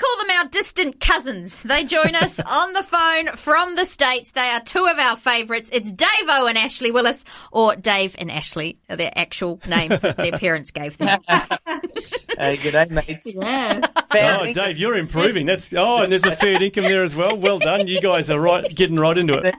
[0.00, 1.62] Well, we call them our distant cousins.
[1.62, 4.32] They join us on the phone from the States.
[4.32, 5.70] They are two of our favourites.
[5.72, 10.16] It's Dave O and Ashley Willis, or Dave and Ashley are their actual names that
[10.16, 11.20] their parents gave them.
[11.28, 13.32] hey, good day, mates.
[13.34, 13.92] Yes.
[14.14, 15.46] oh, Dave, you're improving.
[15.46, 17.36] That's oh, and there's a fair income there as well.
[17.36, 17.86] Well done.
[17.86, 19.54] You guys are right, getting right into it.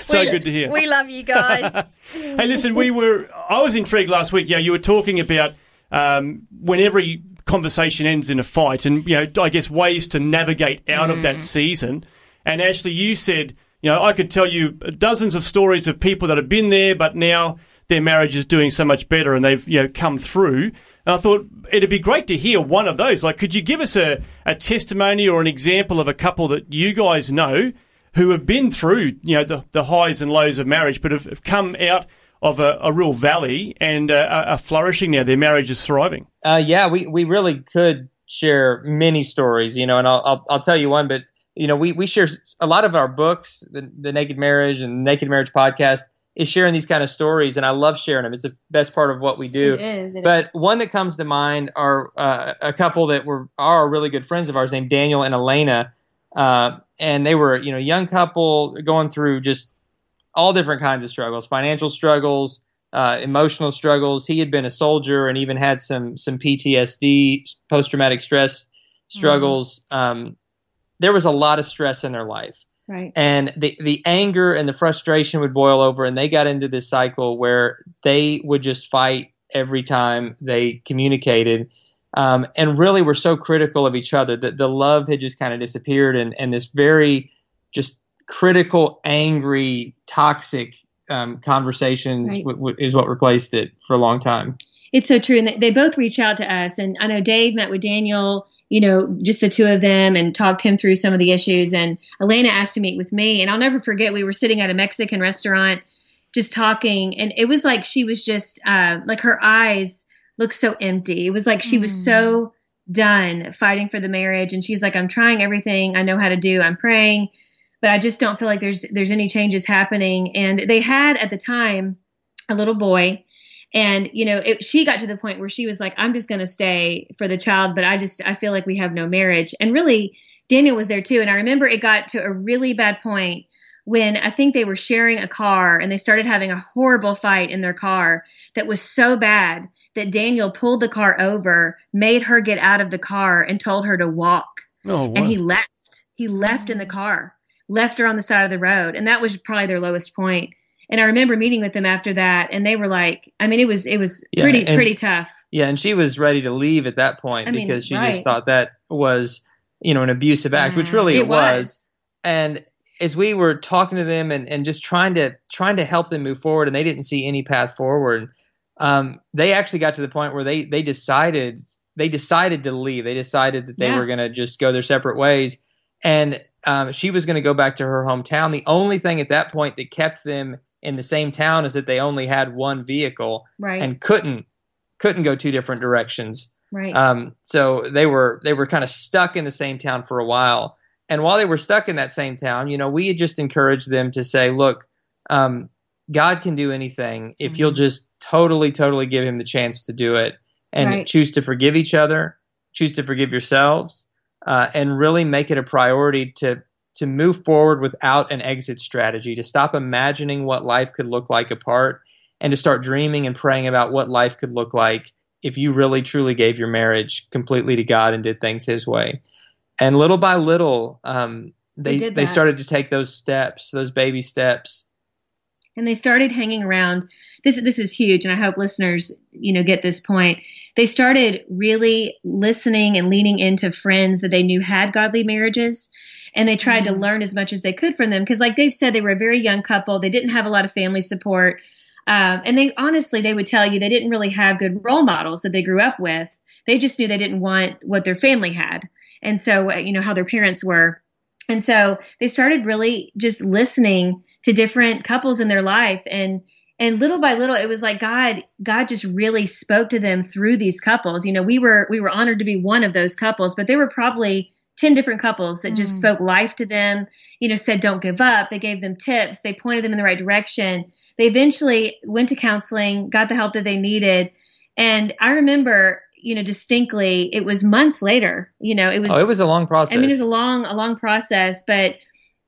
[0.00, 0.70] So we, good to hear.
[0.70, 1.84] We love you guys.
[2.12, 3.28] hey, listen, we were.
[3.48, 4.48] I was intrigued last week.
[4.48, 5.52] Yeah, you were talking about
[5.90, 10.20] um, when every conversation ends in a fight, and you know, I guess ways to
[10.20, 11.14] navigate out mm.
[11.14, 11.42] of that mm.
[11.42, 12.04] season.
[12.44, 16.28] And Ashley, you said, you know, I could tell you dozens of stories of people
[16.28, 19.66] that have been there, but now their marriage is doing so much better, and they've
[19.66, 20.72] you know come through.
[21.06, 23.24] And I thought it'd be great to hear one of those.
[23.24, 26.72] Like, could you give us a, a testimony or an example of a couple that
[26.72, 27.72] you guys know
[28.14, 31.24] who have been through, you know, the, the highs and lows of marriage, but have,
[31.24, 32.06] have come out
[32.42, 35.22] of a, a real valley and uh, are flourishing now.
[35.22, 36.26] Their marriage is thriving.
[36.48, 40.60] Uh, yeah, we, we really could share many stories, you know, and I'll, I'll, I'll,
[40.62, 42.26] tell you one, but, you know, we, we share
[42.58, 46.00] a lot of our books, the, the Naked Marriage and Naked Marriage podcast
[46.34, 48.32] is sharing these kind of stories, and I love sharing them.
[48.32, 49.74] It's the best part of what we do.
[49.74, 50.14] It is.
[50.14, 50.50] It but is.
[50.54, 54.48] one that comes to mind are uh, a couple that were are really good friends
[54.48, 55.92] of ours named Daniel and Elena.
[56.34, 59.72] Uh, and they were, you know, young couple going through just
[60.32, 64.26] all different kinds of struggles, financial struggles, uh, emotional struggles.
[64.26, 68.68] He had been a soldier and even had some some PTSD, post traumatic stress
[69.08, 69.80] struggles.
[69.92, 69.98] Mm-hmm.
[69.98, 70.36] Um,
[71.00, 72.64] there was a lot of stress in their life.
[72.86, 73.12] Right.
[73.14, 76.88] And the the anger and the frustration would boil over, and they got into this
[76.88, 81.70] cycle where they would just fight every time they communicated,
[82.14, 85.52] um, and really were so critical of each other that the love had just kind
[85.52, 87.30] of disappeared, and and this very
[87.72, 90.74] just critical, angry, toxic
[91.08, 92.44] um, conversations right.
[92.44, 94.58] w- w- is what replaced it for a long time.
[94.92, 96.78] It's so true, and they, they both reach out to us.
[96.78, 100.34] And I know Dave met with Daniel, you know, just the two of them, and
[100.34, 101.74] talked him through some of the issues.
[101.74, 104.12] And Elena asked to meet with me, and I'll never forget.
[104.12, 105.82] We were sitting at a Mexican restaurant,
[106.34, 110.06] just talking, and it was like she was just uh, like her eyes
[110.38, 111.26] looked so empty.
[111.26, 111.82] It was like she mm.
[111.82, 112.54] was so
[112.90, 116.36] done fighting for the marriage, and she's like, "I'm trying everything I know how to
[116.36, 116.62] do.
[116.62, 117.28] I'm praying."
[117.80, 120.36] But I just don't feel like there's there's any changes happening.
[120.36, 121.96] And they had at the time
[122.48, 123.24] a little boy,
[123.72, 126.28] and you know it, she got to the point where she was like, I'm just
[126.28, 129.06] going to stay for the child, but I just I feel like we have no
[129.06, 129.54] marriage.
[129.60, 130.18] And really,
[130.48, 131.20] Daniel was there too.
[131.20, 133.46] And I remember it got to a really bad point
[133.84, 137.50] when I think they were sharing a car and they started having a horrible fight
[137.50, 138.24] in their car
[138.54, 142.90] that was so bad that Daniel pulled the car over, made her get out of
[142.90, 144.60] the car, and told her to walk.
[144.84, 145.12] Oh, wow.
[145.16, 145.68] And he left.
[146.14, 147.34] He left in the car
[147.68, 148.96] left her on the side of the road.
[148.96, 150.54] And that was probably their lowest point.
[150.90, 153.68] And I remember meeting with them after that, and they were like, I mean, it
[153.68, 155.30] was it was yeah, pretty pretty tough.
[155.50, 158.12] Yeah, and she was ready to leave at that point I because mean, she right.
[158.12, 159.42] just thought that was,
[159.80, 161.58] you know, an abusive act, which really it, it was.
[161.58, 161.90] was.
[162.24, 162.64] And
[163.02, 166.22] as we were talking to them and, and just trying to trying to help them
[166.22, 168.30] move forward, and they didn't see any path forward,
[168.78, 171.60] um, they actually got to the point where they they decided
[171.96, 173.04] they decided to leave.
[173.04, 173.98] They decided that they yeah.
[173.98, 175.58] were going to just go their separate ways
[176.02, 178.52] and um, she was going to go back to her hometown.
[178.52, 181.86] The only thing at that point that kept them in the same town is that
[181.86, 183.80] they only had one vehicle right.
[183.82, 184.46] and couldn't
[184.98, 186.54] couldn't go two different directions.
[186.70, 186.94] Right.
[186.94, 190.24] Um, so they were they were kind of stuck in the same town for a
[190.24, 190.76] while.
[191.08, 193.90] And while they were stuck in that same town, you know, we had just encouraged
[193.90, 194.86] them to say, look,
[195.30, 195.70] um,
[196.10, 197.60] God can do anything if mm-hmm.
[197.60, 200.36] you'll just totally, totally give him the chance to do it
[200.70, 201.06] and right.
[201.06, 202.36] choose to forgive each other,
[202.74, 204.06] choose to forgive yourselves,
[204.48, 206.62] uh, and really make it a priority to
[206.94, 211.50] to move forward without an exit strategy, to stop imagining what life could look like
[211.50, 212.00] apart,
[212.40, 215.12] and to start dreaming and praying about what life could look like
[215.42, 219.20] if you really truly gave your marriage completely to God and did things His way.
[219.78, 224.22] And little by little, um, they they, they started to take those steps, those baby
[224.22, 224.86] steps.
[225.76, 227.10] And they started hanging around.
[227.44, 230.40] This this is huge, and I hope listeners you know get this point
[230.78, 235.90] they started really listening and leaning into friends that they knew had godly marriages
[236.34, 236.94] and they tried mm-hmm.
[236.94, 239.10] to learn as much as they could from them because like dave said they were
[239.10, 241.60] a very young couple they didn't have a lot of family support
[242.06, 245.42] um, and they honestly they would tell you they didn't really have good role models
[245.42, 248.88] that they grew up with They just knew they didn't want what their family had.
[249.22, 251.02] And so, uh, you know, how their parents were.
[251.48, 256.42] And so they started really just listening to different couples in their life and
[256.78, 260.56] and little by little it was like god god just really spoke to them through
[260.56, 263.54] these couples you know we were we were honored to be one of those couples
[263.54, 265.96] but there were probably 10 different couples that just mm.
[265.96, 267.06] spoke life to them,
[267.40, 268.48] you know, said don't give up.
[268.48, 269.40] They gave them tips.
[269.40, 270.86] They pointed them in the right direction.
[271.16, 274.30] They eventually went to counseling, got the help that they needed.
[274.76, 279.18] And I remember, you know, distinctly, it was months later, you know, it was, oh,
[279.18, 279.96] it was a long process.
[279.96, 281.96] I mean, it was a long, a long process, but,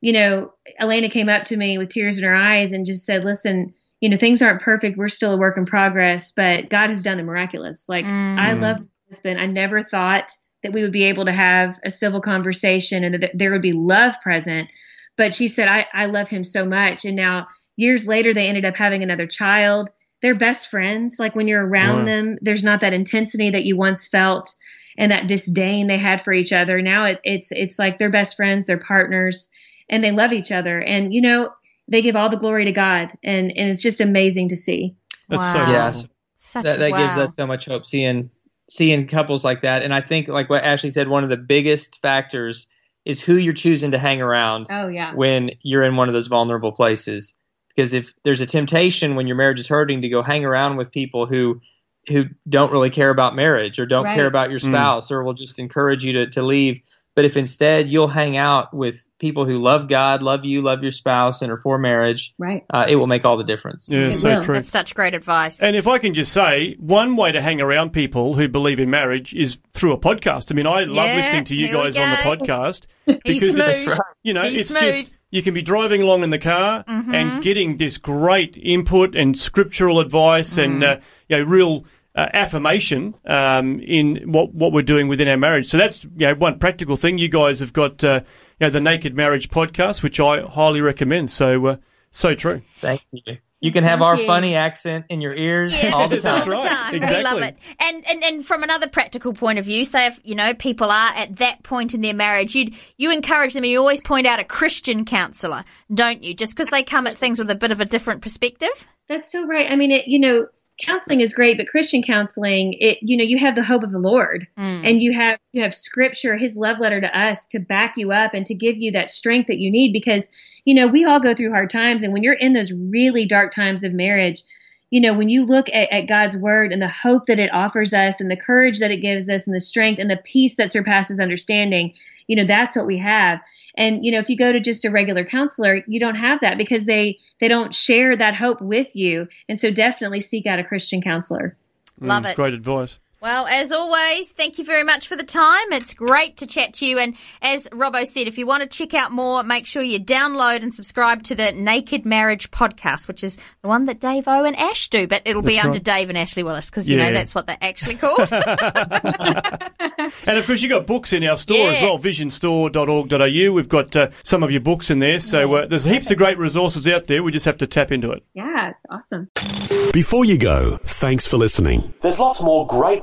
[0.00, 3.24] you know, Elena came up to me with tears in her eyes and just said,
[3.24, 4.96] listen, you know, things aren't perfect.
[4.96, 7.88] We're still a work in progress, but God has done the miraculous.
[7.88, 8.38] Like, mm.
[8.38, 9.40] I love my husband.
[9.40, 10.32] I never thought
[10.62, 13.72] that we would be able to have a civil conversation and that there would be
[13.72, 14.68] love present.
[15.16, 17.04] But she said, I, I love him so much.
[17.04, 19.90] And now, years later, they ended up having another child.
[20.22, 21.16] They're best friends.
[21.18, 24.54] Like when you're around them, there's not that intensity that you once felt
[24.98, 26.82] and that disdain they had for each other.
[26.82, 29.48] Now it, it's it's like they're best friends, they're partners,
[29.88, 30.78] and they love each other.
[30.78, 31.50] And you know,
[31.90, 34.96] they give all the glory to God, and and it's just amazing to see.
[35.28, 35.66] That's wow.
[35.66, 36.08] so yes,
[36.38, 37.04] Such that, that wow.
[37.04, 37.84] gives us so much hope.
[37.84, 38.30] Seeing
[38.70, 39.82] seeing couples like that.
[39.82, 42.68] And I think, like what Ashley said, one of the biggest factors
[43.04, 44.66] is who you're choosing to hang around.
[44.70, 45.14] Oh, yeah.
[45.14, 47.36] When you're in one of those vulnerable places,
[47.68, 50.92] because if there's a temptation when your marriage is hurting to go hang around with
[50.92, 51.60] people who
[52.08, 54.14] who don't really care about marriage or don't right.
[54.14, 54.68] care about your mm.
[54.68, 55.10] spouse mm.
[55.10, 56.80] or will just encourage you to, to leave
[57.20, 60.90] but if instead you'll hang out with people who love God, love you, love your
[60.90, 63.90] spouse, and are for marriage, right, uh, it will make all the difference.
[63.90, 64.42] Yeah, it so will.
[64.42, 64.54] true.
[64.54, 65.60] That's such great advice.
[65.60, 68.88] And if I can just say, one way to hang around people who believe in
[68.88, 70.50] marriage is through a podcast.
[70.50, 74.32] I mean, I love yeah, listening to you guys on the podcast because it's you
[74.32, 74.94] know He's it's smooth.
[74.94, 77.14] just you can be driving along in the car mm-hmm.
[77.14, 80.64] and getting this great input and scriptural advice mm.
[80.64, 80.96] and uh,
[81.28, 81.84] you know real
[82.14, 85.68] uh, affirmation um, in what what we're doing within our marriage.
[85.68, 87.18] So that's you know one practical thing.
[87.18, 88.22] You guys have got uh,
[88.58, 91.30] you know the Naked Marriage podcast, which I highly recommend.
[91.30, 91.76] So uh,
[92.10, 92.62] so true.
[92.78, 93.38] Thank you.
[93.62, 94.26] You can have Thank our you.
[94.26, 96.38] funny accent in your ears Yeah, all the time.
[96.40, 96.66] all the right.
[96.66, 96.94] time.
[96.94, 97.18] Exactly.
[97.18, 97.58] We love it.
[97.78, 101.12] And, and and from another practical point of view, say if you know people are
[101.14, 104.40] at that point in their marriage, you you encourage them, and you always point out
[104.40, 106.32] a Christian counselor, don't you?
[106.32, 108.88] Just because they come at things with a bit of a different perspective.
[109.10, 109.70] That's so right.
[109.70, 110.46] I mean, it, you know,
[110.80, 113.98] counseling is great, but Christian counseling, it you know, you have the hope of the
[113.98, 114.88] Lord, Mm.
[114.88, 118.34] and you have you have Scripture, His love letter to us, to back you up
[118.34, 119.92] and to give you that strength that you need.
[119.92, 120.28] Because
[120.64, 123.52] you know, we all go through hard times, and when you're in those really dark
[123.54, 124.42] times of marriage,
[124.90, 127.94] you know, when you look at, at God's Word and the hope that it offers
[127.94, 130.70] us, and the courage that it gives us, and the strength and the peace that
[130.72, 131.94] surpasses understanding,
[132.26, 133.40] you know, that's what we have.
[133.76, 136.58] And you know, if you go to just a regular counselor, you don't have that
[136.58, 139.28] because they they don't share that hope with you.
[139.48, 141.56] And so definitely seek out a Christian counselor.
[142.00, 142.36] Love Mm, it.
[142.36, 142.98] Great advice.
[143.22, 145.72] Well, as always, thank you very much for the time.
[145.72, 146.98] It's great to chat to you.
[146.98, 150.62] And as Robbo said, if you want to check out more, make sure you download
[150.62, 154.56] and subscribe to the Naked Marriage podcast, which is the one that Dave O and
[154.56, 155.78] Ash do, but it'll be That's under.
[155.78, 158.30] Dave and Ashley Willis because, you know, that's what they're actually called.
[160.26, 161.84] And of course, you've got books in our store as Yeah.
[161.84, 163.52] well, visionstore.org.au.
[163.52, 165.20] We've got uh, some of your books in there.
[165.20, 167.22] So uh, there's heaps of great resources out there.
[167.22, 168.24] We just have to tap into it.
[168.34, 169.28] Yeah, awesome.
[169.92, 171.92] Before you go, thanks for listening.
[172.00, 173.02] There's lots more great